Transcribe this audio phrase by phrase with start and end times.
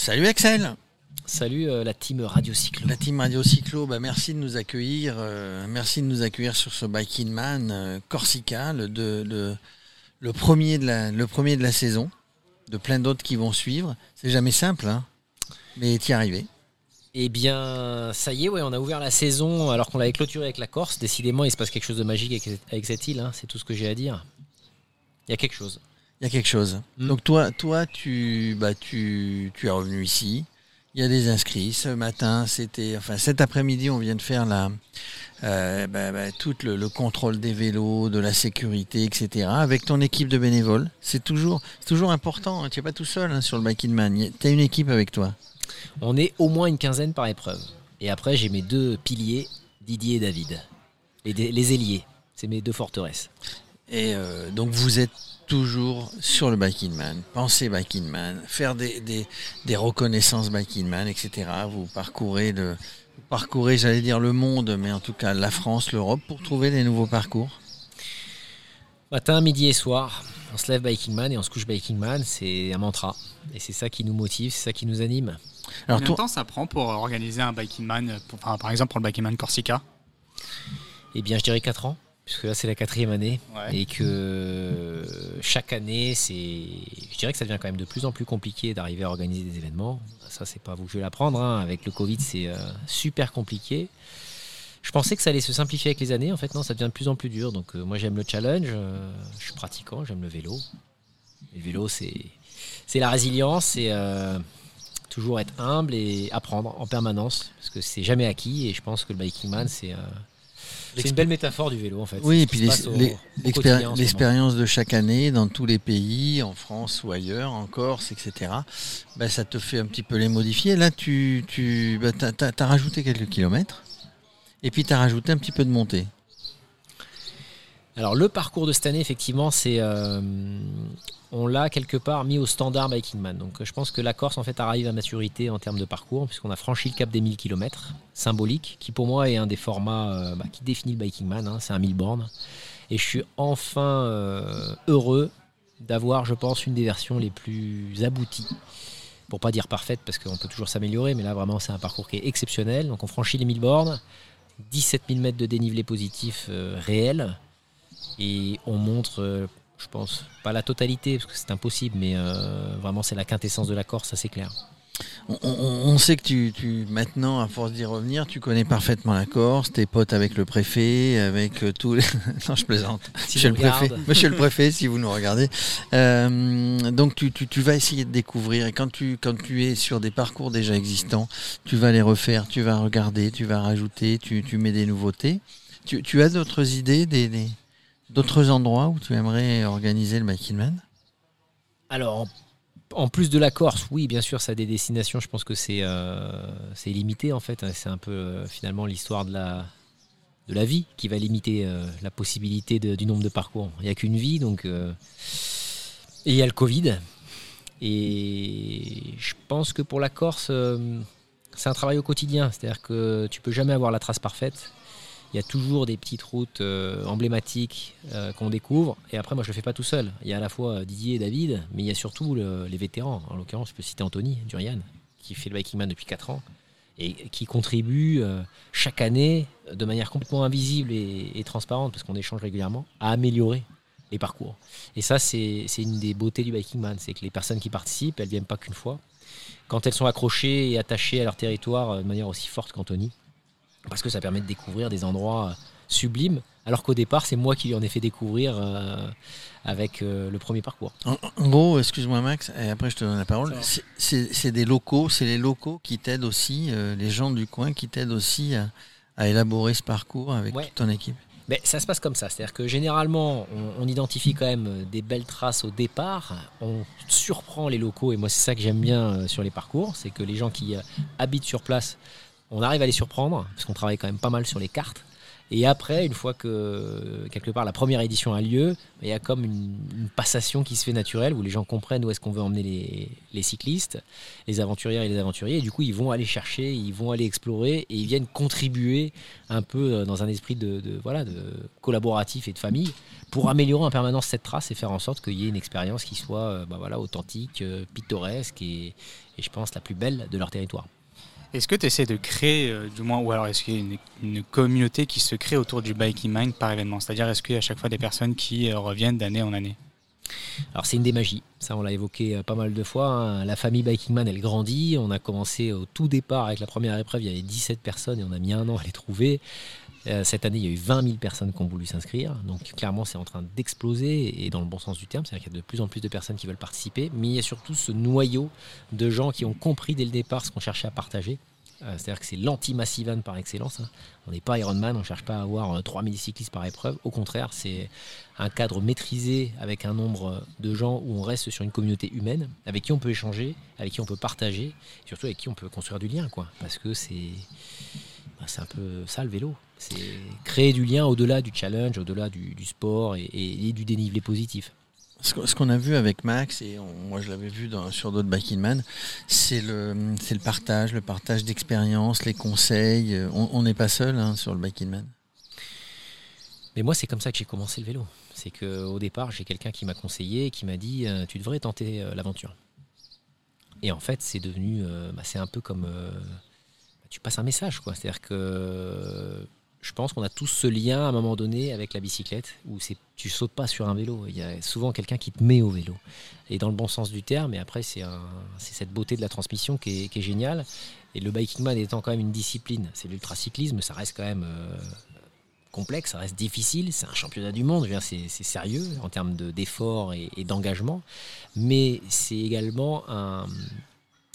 [0.00, 0.76] Salut Axel
[1.26, 2.86] Salut euh, la team Radio Cyclo.
[2.88, 5.16] La team Radio Cyclo, bah, merci de nous accueillir.
[5.18, 9.56] euh, merci de nous accueillir sur ce Bike in Man euh, Corsica, le, de- le-
[10.20, 12.10] le premier de la, le premier de la saison,
[12.70, 13.94] de plein d'autres qui vont suivre.
[14.16, 15.04] C'est jamais simple, hein,
[15.76, 16.46] mais t'y arrivé.
[17.12, 20.46] Eh bien, ça y est, ouais, on a ouvert la saison alors qu'on l'avait clôturée
[20.46, 20.98] avec la Corse.
[20.98, 23.58] Décidément, il se passe quelque chose de magique avec, avec cette île, hein, c'est tout
[23.58, 24.24] ce que j'ai à dire.
[25.28, 25.78] Il y a quelque chose.
[26.20, 26.80] Il y a quelque chose.
[26.98, 27.06] Mm.
[27.08, 30.44] Donc toi, toi tu, bah, tu, tu es revenu ici.
[30.94, 31.72] Il y a des inscrits.
[31.72, 34.70] Ce matin, c'était, enfin cet après-midi, on vient de faire la,
[35.44, 39.46] euh, bah, bah, tout le, le contrôle des vélos, de la sécurité, etc.
[39.50, 40.90] Avec ton équipe de bénévoles.
[41.00, 42.64] C'est toujours, c'est toujours important.
[42.64, 42.68] hein.
[42.70, 44.30] Tu n'es pas tout seul hein, sur le Bike in Man.
[44.38, 45.34] Tu as une équipe avec toi.
[46.00, 47.60] On est au moins une quinzaine par épreuve.
[48.00, 49.46] Et après, j'ai mes deux piliers,
[49.86, 50.60] Didier et David.
[51.24, 52.04] Les, les ailiers.
[52.34, 53.30] C'est mes deux forteresses.
[53.88, 55.10] Et euh, donc vous êtes
[55.50, 59.26] toujours sur le Bike in Man, pensez Bike in Man, faire des, des,
[59.64, 61.50] des reconnaissances Bike in Man, etc.
[61.68, 62.74] Vous parcourez le,
[63.16, 66.70] vous parcourez, j'allais dire le monde, mais en tout cas la France, l'Europe, pour trouver
[66.70, 67.50] des nouveaux parcours.
[69.10, 70.22] Matin, midi et soir,
[70.54, 72.22] on se lève Biking Man et on se couche Biking Man.
[72.24, 73.16] C'est un mantra.
[73.52, 75.30] Et c'est ça qui nous motive, c'est ça qui nous anime.
[75.88, 78.70] Alors Combien de toi, temps ça prend pour organiser un Biking Man, pour- enfin, par
[78.70, 79.82] exemple pour le Biking Man Corsica
[81.16, 81.96] Eh bien, je dirais 4 ans,
[82.30, 83.40] puisque là, c'est la quatrième année.
[83.56, 83.74] Ouais.
[83.76, 85.04] Et que
[85.40, 86.32] chaque année, c'est.
[87.12, 89.42] Je dirais que ça devient quand même de plus en plus compliqué d'arriver à organiser
[89.42, 90.00] des événements.
[90.28, 91.40] Ça, c'est pas vous que je vais l'apprendre.
[91.40, 91.58] hein.
[91.60, 92.54] Avec le Covid, c'est euh,
[92.86, 93.88] super compliqué.
[94.82, 96.32] Je pensais que ça allait se simplifier avec les années.
[96.32, 97.50] En fait, non, ça devient de plus en plus dur.
[97.50, 98.68] Donc, euh, moi, j'aime le challenge.
[98.68, 100.56] euh, je suis pratiquant, j'aime le vélo.
[101.52, 102.14] Le vélo, c'est
[102.86, 104.38] c'est la résilience, c'est euh,
[105.08, 108.68] toujours être humble et apprendre en permanence, parce que c'est jamais acquis.
[108.68, 109.96] Et je pense que le biking man, c'est euh,
[110.96, 112.18] c'est une belle métaphore du vélo, en fait.
[112.22, 112.68] oui, et puis
[113.96, 118.52] l'expérience de chaque année dans tous les pays, en France ou ailleurs, en Corse, etc.
[119.16, 120.76] ben, ça te fait un petit peu les modifier.
[120.76, 122.12] Là, tu, tu ben,
[122.58, 123.82] as, rajouté quelques kilomètres,
[124.62, 126.06] et puis tu as rajouté un petit peu de montée.
[127.96, 130.20] Alors le parcours de cette année, effectivement, c'est euh,
[131.32, 133.36] on l'a quelque part mis au standard Biking Man.
[133.36, 136.26] Donc je pense que la Corse en fait arrive à maturité en termes de parcours
[136.26, 139.56] puisqu'on a franchi le cap des 1000 km, symbolique, qui pour moi est un des
[139.56, 141.48] formats euh, bah, qui définit le Biking Man.
[141.48, 142.28] hein, c'est un 1000 bornes.
[142.90, 145.30] Et je suis enfin euh, heureux
[145.80, 148.46] d'avoir, je pense, une des versions les plus abouties.
[149.28, 152.08] Pour pas dire parfaite parce qu'on peut toujours s'améliorer, mais là vraiment c'est un parcours
[152.08, 152.88] qui est exceptionnel.
[152.88, 154.00] Donc on franchit les 1000 bornes,
[154.70, 156.50] 17 000 mètres de dénivelé positif
[156.84, 157.36] réel.
[158.18, 159.46] Et on montre, euh,
[159.78, 163.68] je pense, pas la totalité, parce que c'est impossible, mais euh, vraiment c'est la quintessence
[163.68, 164.52] de la Corse, ça c'est clair.
[165.30, 169.14] On, on- on sait que tu, tu- maintenant, à force d'y revenir, tu connais parfaitement
[169.14, 172.02] la Corse, tes potes avec le préfet, avec euh, tous les...
[172.48, 173.00] non, je plaisante.
[173.26, 175.48] Si Monsieur le, préfet, monsieur le préfet, si vous nous regardez.
[175.94, 179.74] Euh, donc tu, tu- tu vas essayer de découvrir et quand tu, quand tu es
[179.74, 181.28] sur des parcours déjà existants,
[181.64, 185.40] tu vas les refaire, tu vas regarder, tu vas rajouter, tu, tu mets des nouveautés.
[185.86, 187.48] Tu, tu as d'autres idées, des, des-
[188.10, 190.82] d'autres endroits où tu aimerais organiser le Man
[191.88, 192.26] Alors,
[192.92, 195.54] en, plus de la Corse, oui, bien sûr, ça a des destinations, je pense que
[195.54, 196.42] c'est euh,
[196.86, 197.62] limité en fait.
[197.62, 197.70] hein.
[197.72, 202.78] C'est un peu euh, finalement l'histoire de la, vie qui va limiter euh, la possibilité
[202.80, 203.70] du nombre de parcours.
[203.80, 204.64] Il n'y a qu'une vie, donc.
[204.64, 204.92] euh,
[206.26, 206.98] et il y a le Covid.
[207.80, 210.50] Et je pense que pour la Corse,
[211.56, 212.50] c'est un travail au quotidien.
[212.50, 214.70] C'est-à-dire que tu peux jamais avoir la trace parfaite.
[215.32, 218.96] Il y a toujours des petites routes euh, emblématiques euh, qu'on découvre.
[219.12, 220.12] Et après, moi, je le fais pas tout seul.
[220.22, 222.66] Il y a à la fois Didier et David, mais il y a surtout le-
[222.66, 223.22] les vétérans.
[223.28, 224.78] En l'occurrence, je peux citer Anthony Durian,
[225.22, 226.42] qui fait le Biking Man depuis 4 ans
[226.98, 228.42] et qui contribue euh,
[228.72, 233.62] chaque année de manière complètement invisible et, transparente, parce qu'on échange régulièrement, à améliorer
[234.12, 234.56] les parcours.
[234.96, 238.18] Et ça, c'est une des beautés du Biking Man, c'est que les personnes qui participent,
[238.20, 238.98] elles viennent pas qu'une fois.
[239.68, 243.12] Quand elles sont accrochées et attachées à leur territoire euh, de manière aussi forte qu'Anthony,
[243.88, 245.54] parce que ça permet de découvrir des endroits euh,
[245.88, 249.08] sublimes, alors qu'au départ, c'est moi qui lui en ai fait découvrir euh,
[249.64, 250.92] avec euh, le premier parcours.
[251.04, 253.54] En, en gros, excuse-moi Max, et après je te donne la parole.
[253.98, 257.88] C'est- des locaux, c'est les locaux qui t'aident aussi, euh, les gens du coin qui
[257.88, 258.68] t'aident aussi à,
[259.16, 260.66] à élaborer ce parcours avec Ouais.
[260.66, 261.16] toute ton équipe.
[261.48, 265.02] Mais ça se passe comme ça, c'est-à-dire que généralement, on, on identifie quand même des
[265.02, 269.26] belles traces au départ, on surprend les locaux, et moi c'est ça que j'aime bien
[269.26, 270.76] sur les parcours, c'est que les gens qui
[271.18, 271.96] habitent sur place,
[272.50, 275.04] on arrive à les surprendre, parce qu'on travaille quand même pas mal sur les cartes,
[275.52, 279.18] Et après, une fois que quelque part la première édition a lieu, il y a
[279.18, 282.42] comme une, passation qui se fait naturelle où les gens comprennent où est-ce qu'on veut
[282.42, 284.02] emmener les, cyclistes,
[284.46, 285.58] les aventuriers et les aventuriers.
[285.58, 289.12] Et du coup, ils vont aller chercher, ils vont aller explorer et ils viennent contribuer
[289.48, 291.42] un peu euh, dans un esprit de, voilà, de
[291.80, 292.92] collaboratif et de famille
[293.30, 296.04] pour améliorer en permanence cette trace et faire en sorte qu'il y ait une expérience
[296.04, 298.94] qui soit euh, bah authentique, euh, pittoresque et
[299.38, 300.86] je pense la plus belle de leur territoire.
[301.52, 303.98] Est-ce que tu essaies de créer, euh, du moins, ou alors est-ce qu'il y a
[304.22, 307.00] une, communauté qui se crée autour du Biking Mind par événement?
[307.00, 309.52] C'est-à-dire, est-ce qu'il y a à chaque fois des personnes qui euh, reviennent d'année en
[309.52, 309.76] année?
[310.74, 313.06] Alors c'est une des magies, ça on l'a évoqué euh, pas mal de fois.
[313.06, 313.44] Hein.
[313.44, 314.96] La famille Biking Man elle grandit.
[314.96, 318.20] On a commencé au tout départ avec la première épreuve, il y avait 17 personnes
[318.20, 319.40] et on a mis un an à les trouver.
[320.22, 322.34] Cette année, il y a eu 20 000 personnes qui ont voulu s'inscrire.
[322.44, 325.26] Donc clairement, c'est en train d'exploser et dans le bon sens du terme.
[325.26, 327.10] C'est-à-dire qu'il y a de plus en plus de personnes qui veulent participer.
[327.14, 328.48] Mais il y a surtout ce noyau
[328.92, 331.38] de gens qui ont compris dès le départ ce qu'on cherchait à partager
[331.82, 333.80] euh, c'est-à-dire que c'est l'anti-massive par excellence.
[333.80, 333.88] Hein.
[334.26, 336.98] On n'est pas Ironman, on ne cherche pas à avoir 3000 euh, cyclistes par épreuve.
[337.04, 337.88] Au contraire, c'est
[338.38, 342.50] un cadre maîtrisé avec un nombre de gens où on reste sur une communauté humaine,
[342.66, 344.74] avec qui on peut échanger, avec qui on peut partager,
[345.06, 346.28] surtout avec qui on peut construire du lien.
[346.60, 347.30] Parce que c'est
[348.40, 349.54] bah, un peu ça le vélo.
[349.78, 349.96] C'est
[350.44, 354.72] créer du lien au-delà du challenge, au-delà du, sport et du dénivelé positif.
[355.22, 356.78] Ce qu'on a vu avec Max, et
[357.08, 358.82] moi je l'avais vu dans, sur d'autres Man,
[359.26, 363.18] c'est le, le partage, le partage d'expériences, les conseils.
[363.32, 365.06] On n'est pas seul hein, sur le Man.
[366.76, 368.06] Mais moi, c'est comme ça que j'ai commencé le vélo.
[368.32, 372.00] C'est qu'au départ, j'ai quelqu'un qui m'a conseillé, qui m'a dit euh, Tu devrais tenter
[372.00, 372.54] euh, l'aventure.
[373.82, 374.82] Et en fait, c'est devenu.
[374.84, 375.86] Euh, bah, c'est un peu comme.
[377.10, 377.80] Tu passes un message.
[377.84, 379.46] C'est-à-dire que
[379.82, 382.78] je pense qu'on a tous ce lien à un moment donné avec la bicyclette où
[383.16, 384.26] tu sautes pas sur un vélo.
[384.28, 385.96] Il y a souvent quelqu'un qui te met au vélo.
[386.48, 388.04] Et dans le bon sens du terme, et après c'est
[388.58, 390.64] cette beauté de la transmission qui est, géniale.
[391.14, 394.44] Et le biking man étant quand même une discipline, c'est l'ultracyclisme, ça reste quand même
[394.44, 394.76] euh,
[395.72, 400.44] complexe, ça reste difficile, c'est un championnat du monde, c'est sérieux en termes d'effort et
[400.44, 401.02] d'engagement,
[401.56, 403.46] mais c'est également un,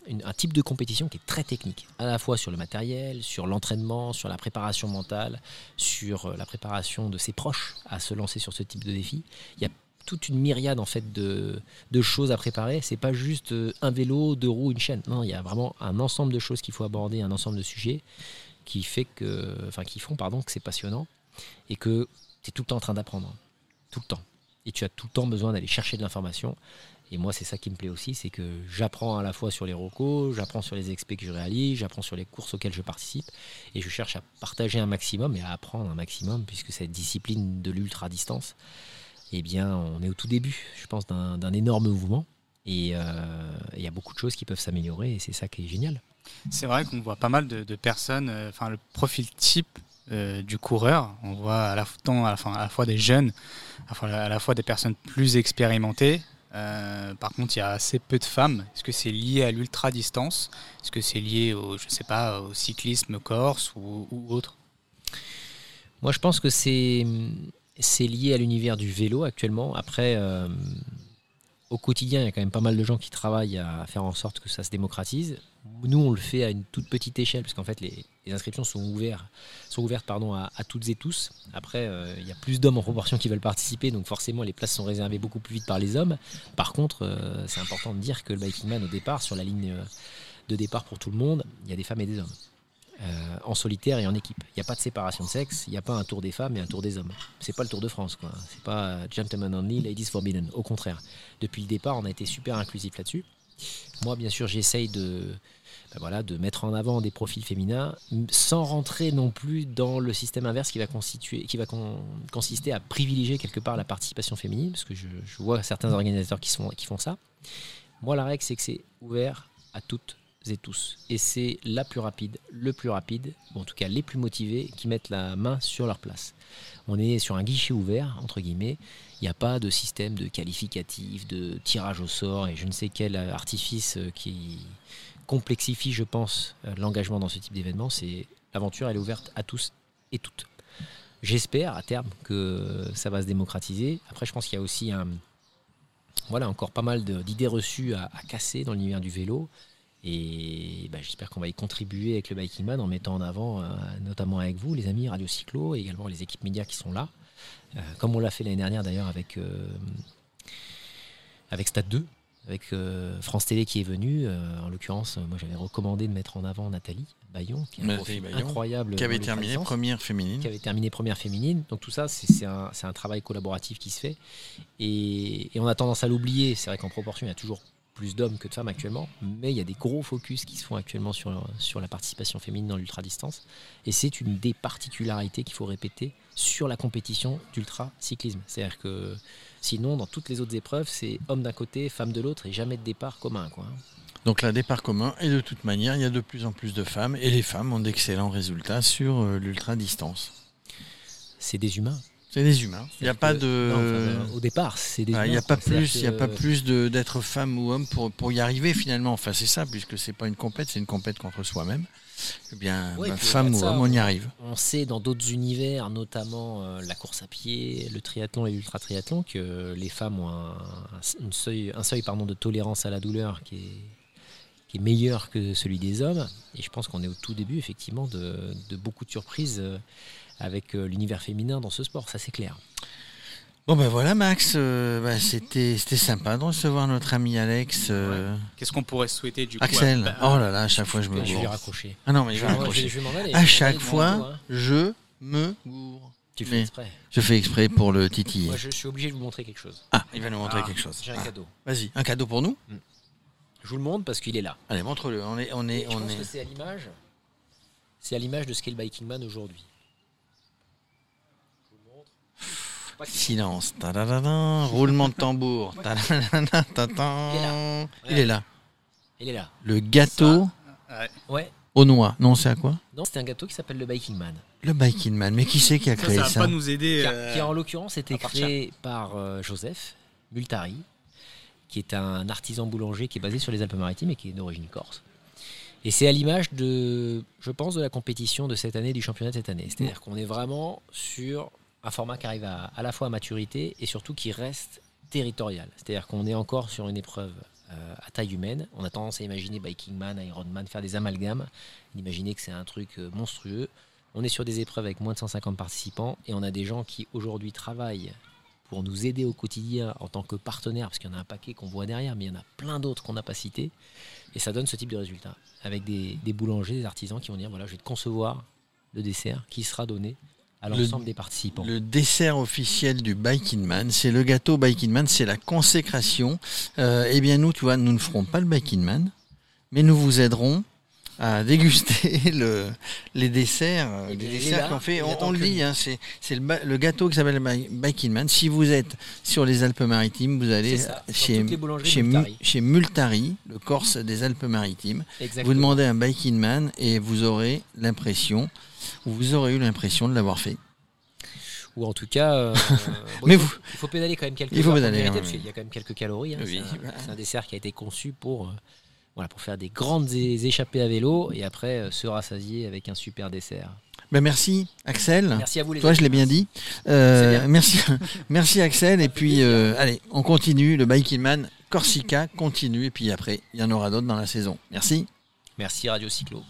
[0.07, 3.47] un type de compétition qui est très technique, à la fois sur le matériel, sur
[3.47, 5.41] l'entraînement, sur la préparation mentale,
[5.77, 9.23] sur euh, la préparation de ses proches à se lancer sur ce type de défi.
[9.57, 9.69] Il y a
[10.05, 11.61] toute une myriade en fait de,
[12.01, 12.81] choses à préparer.
[12.81, 15.01] C'est pas juste euh, un vélo, deux roues, une chaîne.
[15.07, 17.63] Non, il y a vraiment un ensemble de choses qu'il faut aborder, un ensemble de
[17.63, 18.01] sujets
[18.65, 21.07] qui fait que, enfin, qui font pardon que c'est passionnant
[21.69, 22.07] et que
[22.41, 23.33] tu es tout le temps en train d'apprendre,
[23.91, 24.21] tout le temps.
[24.65, 26.55] Et tu as tout le temps besoin d'aller chercher de l'information
[27.11, 29.65] et moi, c'est ça qui me plaît aussi, c'est que j'apprends à la fois sur
[29.65, 32.81] les rocos, j'apprends sur les expés que je réalise, j'apprends sur les courses auxquelles je
[32.81, 33.25] participe,
[33.75, 37.61] et je cherche à partager un maximum et à apprendre un maximum, puisque cette discipline
[37.61, 38.55] de l'ultra distance,
[39.31, 42.25] eh bien, on est au tout début, je pense, d'un énorme mouvement,
[42.65, 43.01] et euh,
[43.75, 46.01] il y a beaucoup de choses qui peuvent s'améliorer, et c'est ça qui est génial.
[46.49, 49.77] C'est vrai qu'on voit pas mal de, personnes, euh, enfin le profil type
[50.11, 51.15] euh, du coureur.
[51.21, 53.31] On voit à la fois des jeunes,
[54.01, 56.21] à la fois des personnes plus expérimentées,
[56.55, 58.65] euh, par contre, il y a assez peu de femmes.
[58.73, 60.49] Est-ce que c'est lié à l'ultra distance
[60.81, 64.57] Est-ce que c'est lié au, je sais pas, au cyclisme corse ou, autre?
[66.01, 67.05] Moi, je pense que c'est
[67.77, 69.75] c'est lié à l'univers du vélo actuellement.
[69.75, 70.47] Après, euh,
[71.69, 74.05] au quotidien, il y a quand même pas mal de gens qui travaillent à faire
[74.05, 75.37] en sorte que ça se démocratise.
[75.83, 78.83] Nous, on le fait à une toute petite échelle, parce qu'en fait, les, inscriptions sont
[78.83, 79.25] ouvertes,
[79.69, 81.31] sont ouvertes pardon, à, toutes et tous.
[81.53, 84.53] Après, euh, il y a plus d'hommes en proportion qui veulent participer, donc forcément, les
[84.53, 86.17] places sont réservées beaucoup plus vite par les hommes.
[86.55, 89.43] Par contre, euh, c'est important de dire que le Biking Man, au départ, sur la
[89.43, 89.83] ligne euh,
[90.49, 92.33] de départ pour tout le monde, il y a des femmes et des hommes.
[93.43, 94.41] en solitaire et en équipe.
[94.51, 96.31] Il n'y a pas de séparation de sexe, il n'y a pas un tour des
[96.31, 97.11] femmes et un tour des hommes.
[97.39, 98.31] C'est pas le Tour de France, quoi.
[98.49, 100.49] C'est pas gentlemen only, ladies forbidden.
[100.53, 101.01] Au contraire,
[101.41, 103.25] depuis le départ, on a été super inclusif là-dessus.
[104.03, 105.35] Moi, bien sûr, j'essaye de,
[105.99, 107.95] voilà, de mettre en avant des profils féminins
[108.29, 111.65] sans rentrer non plus dans le système inverse qui va, constituer, qui va
[112.31, 115.07] consister à privilégier quelque part la participation féminine, parce que je,
[115.39, 117.17] vois certains organisateurs qui, qui font ça.
[118.01, 120.97] Moi, la règle, c'est que c'est ouvert à toutes et tous.
[121.09, 124.71] Et c'est la plus rapide, le plus rapide, ou en tout cas les plus motivés,
[124.75, 126.33] qui mettent la main sur leur place.
[126.87, 128.77] On est sur un guichet ouvert, entre guillemets.
[129.21, 132.71] Il n'y a pas de système de qualificatif, de tirage au sort et je ne
[132.71, 134.59] sais quel artifice qui
[135.27, 137.89] complexifie, je pense, l'engagement dans ce type d'événement.
[137.89, 139.73] C'est l'aventure, elle est ouverte à tous
[140.11, 140.45] et toutes.
[141.23, 143.99] J'espère à terme que ça va se démocratiser.
[144.09, 144.91] Après, je pense qu'il y a aussi
[146.29, 149.49] voilà, encore pas mal d'idées reçues à, casser dans l'univers du vélo.
[150.03, 153.67] Et bah, j'espère qu'on va y contribuer avec le Biking en mettant en avant, euh,
[154.01, 157.09] notamment avec vous, les amis Radio Cyclo, et également les équipes médias qui sont là.
[157.75, 159.67] Euh, comme on l'a fait l'année dernière d'ailleurs avec, euh,
[161.49, 162.05] avec Stade 2,
[162.47, 162.73] avec
[163.21, 164.27] France Télé qui est venue.
[164.63, 168.21] en l'occurrence, moi j'avais recommandé de mettre en avant Nathalie Bayon, qui est un profil
[168.21, 168.95] Bayon, incroyable.
[168.95, 170.39] Qui avait terminé première féminine.
[170.39, 171.63] Qui avait terminé première féminine.
[171.69, 174.17] Donc tout ça, c'est un, travail collaboratif qui se fait.
[174.79, 176.55] Et, et on a tendance à l'oublier.
[176.55, 177.61] C'est vrai qu'en proportion, il y a toujours
[177.95, 179.09] plus d'hommes que de femmes actuellement.
[179.21, 182.37] Mais il y a des gros focus qui se font actuellement sur, sur la participation
[182.37, 183.47] féminine dans l'ultra-distance.
[183.85, 188.41] Et c'est une des particularités qu'il faut répéter sur la compétition d'ultra-cyclisme.
[188.45, 189.15] C'est-à-dire que
[189.61, 192.77] sinon, dans toutes les autres épreuves, c'est homme d'un côté, femme de l'autre et jamais
[192.77, 193.49] de départ commun.
[193.49, 193.65] Quoi.
[194.25, 195.15] Donc là, départ commun.
[195.21, 197.15] Et de toute manière, il y a de plus en plus de femmes.
[197.15, 200.33] Et les femmes ont d'excellents résultats sur euh, l'ultra-distance.
[201.39, 201.99] C'est des humains.
[202.35, 202.85] C'est des humains.
[202.99, 203.71] Il n'y a pas que- de.
[203.73, 206.17] non, enfin, au départ, c'est des Il n'y a pas plus, il y a que-
[206.17, 209.13] pas plus de- d'être femme ou homme pour, pour y arriver finalement.
[209.13, 211.85] Enfin, c'est ça, puisque c'est pas une compète, c'est une compète contre soi-même.
[212.51, 214.29] Eh bien, Ouais, bah, puis femme ou homme, on y arrive.
[214.43, 219.23] On sait dans d'autres univers, notamment euh, la course à pied, le triathlon et l'ultra-triathlon,
[219.23, 220.57] que les femmes ont un,
[221.31, 223.81] seuil, un seuil pardon, de tolérance à la douleur qui est,
[224.67, 226.27] qui est meilleur que celui des hommes.
[226.55, 229.77] Et je pense qu'on est au tout début, effectivement, de, de beaucoup de surprises euh,
[230.39, 232.57] avec euh, l'univers féminin dans ce sport, ça c'est clair.
[233.67, 237.87] Bon ben voilà Max, euh, bah, c'était c'était sympa de recevoir notre ami Alex.
[237.89, 240.07] euh, Qu'est-ce qu'on pourrait souhaiter du coup Axel.
[240.19, 241.49] à- Oh là là, à chaque fois je me je vais gourre.
[241.49, 241.97] raccrocher.
[242.05, 242.89] Ah non mais je vais Je vais- raccrocher.
[242.89, 244.39] je vais aller, je vais À chaque fois, hein.
[244.49, 246.11] je me gourre.
[246.35, 246.91] Tu fais Mais- exprès.
[247.09, 248.47] Je fais exprès pour le titiller.
[248.49, 249.83] Moi, je suis obligé de vous montrer quelque chose.
[249.93, 250.99] Ah, il va nous montrer Ah, quelque chose.
[251.01, 251.47] J'ai un Ah, cadeau.
[251.65, 252.57] Vas-y, un cadeau pour nous
[253.63, 254.57] Je vous le montre parce qu'il est là.
[254.69, 255.23] Allez, montre-le.
[255.23, 256.17] On est, on est, Et je on pense est.
[256.17, 256.89] que c'est à l'image.
[258.01, 259.63] C'est à l'image de ce qu'est le Biking Man aujourd'hui.
[261.65, 262.11] Je vous le montre.
[262.37, 263.73] Pas que- Silence.
[263.79, 264.65] Tadadadin.
[264.65, 265.75] Roulement de tambour.
[265.81, 267.87] Tadadadin.
[268.09, 268.43] Il est là.
[269.19, 269.49] Il est là.
[269.63, 270.49] Le gâteau
[270.89, 271.09] Ouais.
[271.29, 271.51] Ouais.
[271.73, 272.15] aux noix.
[272.19, 274.35] Non, c'est à quoi Non, c'est un gâteau qui s'appelle le Biking Man.
[274.63, 275.33] Le Biking Man.
[275.33, 277.01] Mais qui c'est qui a créé ça va ça pas nous aider.
[277.01, 279.95] Qui, a- euh, qui a, en l'occurrence été créé par euh, Joseph
[280.31, 280.75] Multari,
[281.67, 284.67] qui est un artisan boulanger qui est basé sur les Alpes-Maritimes et qui est d'origine
[284.67, 285.03] corse.
[285.83, 289.31] Et c'est à l'image de, je pense, de la compétition de cette année, du championnat
[289.31, 289.67] de cette année.
[289.69, 291.51] C'est-à-dire qu'on est vraiment sur
[291.85, 295.69] un format qui arrive à, la fois à maturité et surtout qui reste territorial.
[295.77, 297.33] C'est-à-dire qu'on est encore sur une épreuve
[297.71, 298.67] euh, à taille humaine.
[298.73, 301.45] On a tendance à imaginer Biking Man, Ironman, faire des amalgames,
[301.93, 303.69] d'imaginer que c'est un truc euh, monstrueux.
[304.15, 306.83] On est sur des épreuves avec moins de 150 participants et on a des gens
[306.83, 308.13] qui aujourd'hui travaillent
[308.69, 311.25] pour nous aider au quotidien en tant que partenaires, parce qu'il y en a un
[311.25, 313.69] paquet qu'on voit derrière, mais il y en a plein d'autres qu'on n'a pas cités.
[314.33, 317.51] Et ça donne ce type de résultat, avec des boulangers, des artisans qui vont dire,
[317.51, 318.43] voilà, je vais te concevoir
[318.93, 320.15] le dessert qui sera donné
[320.61, 321.63] à Le- l'ensemble des participants.
[321.65, 326.39] Le dessert officiel du Biking Man, c'est le gâteau Biking Man, c'est la consécration.
[326.79, 329.11] Euh, eh bien, nous, tu vois, nous ne ferons pas le Biking Man,
[329.71, 330.63] mais nous vous aiderons
[331.17, 332.65] à déguster le,
[333.13, 335.01] les desserts, euh, les desserts qu'on fait.
[335.01, 338.27] On, le dit, hein, c'est le, gâteau qui s'appelle le Bi- Biking Man.
[338.27, 342.35] Si vous êtes sur les Alpes-Maritimes, vous allez ça, chez, Multari.
[342.41, 345.05] chez Multari, le Corse des Alpes-Maritimes.
[345.45, 348.49] Vous demandez un Biking Man et vous aurez l'impression,
[349.05, 350.57] ou vous aurez eu l'impression de l'avoir fait.
[351.75, 352.53] Ou en tout cas, euh,
[353.21, 355.15] bon, Mais il, faut, vous- il faut pédaler quand même quelques Il faut pédaler, mériter,
[355.15, 355.19] ouais.
[355.21, 356.35] parce qu'il y a quand même quelques calories.
[356.35, 356.39] hein.
[356.45, 356.61] Oui.
[357.03, 358.51] C'est un, dessert qui a été conçu pour, euh,
[359.15, 362.95] voilà, pour faire des grandes échappées à vélo et après euh, se rassasier avec un
[362.95, 363.71] super dessert.
[364.11, 365.35] Ben merci Axel.
[365.37, 365.97] Merci à vous les Toi, amis.
[365.97, 366.47] je l'ai bien dit.
[366.85, 367.47] Bien.
[367.47, 367.79] merci,
[368.29, 369.01] merci Axel.
[369.01, 370.77] Et puis, allez, on continue.
[370.77, 372.85] Le Biking Man Corsica continue.
[372.85, 374.57] Et puis après, il y en aura d'autres dans la saison.
[374.71, 375.07] Merci.
[375.57, 376.43] Merci Radio Cyclo.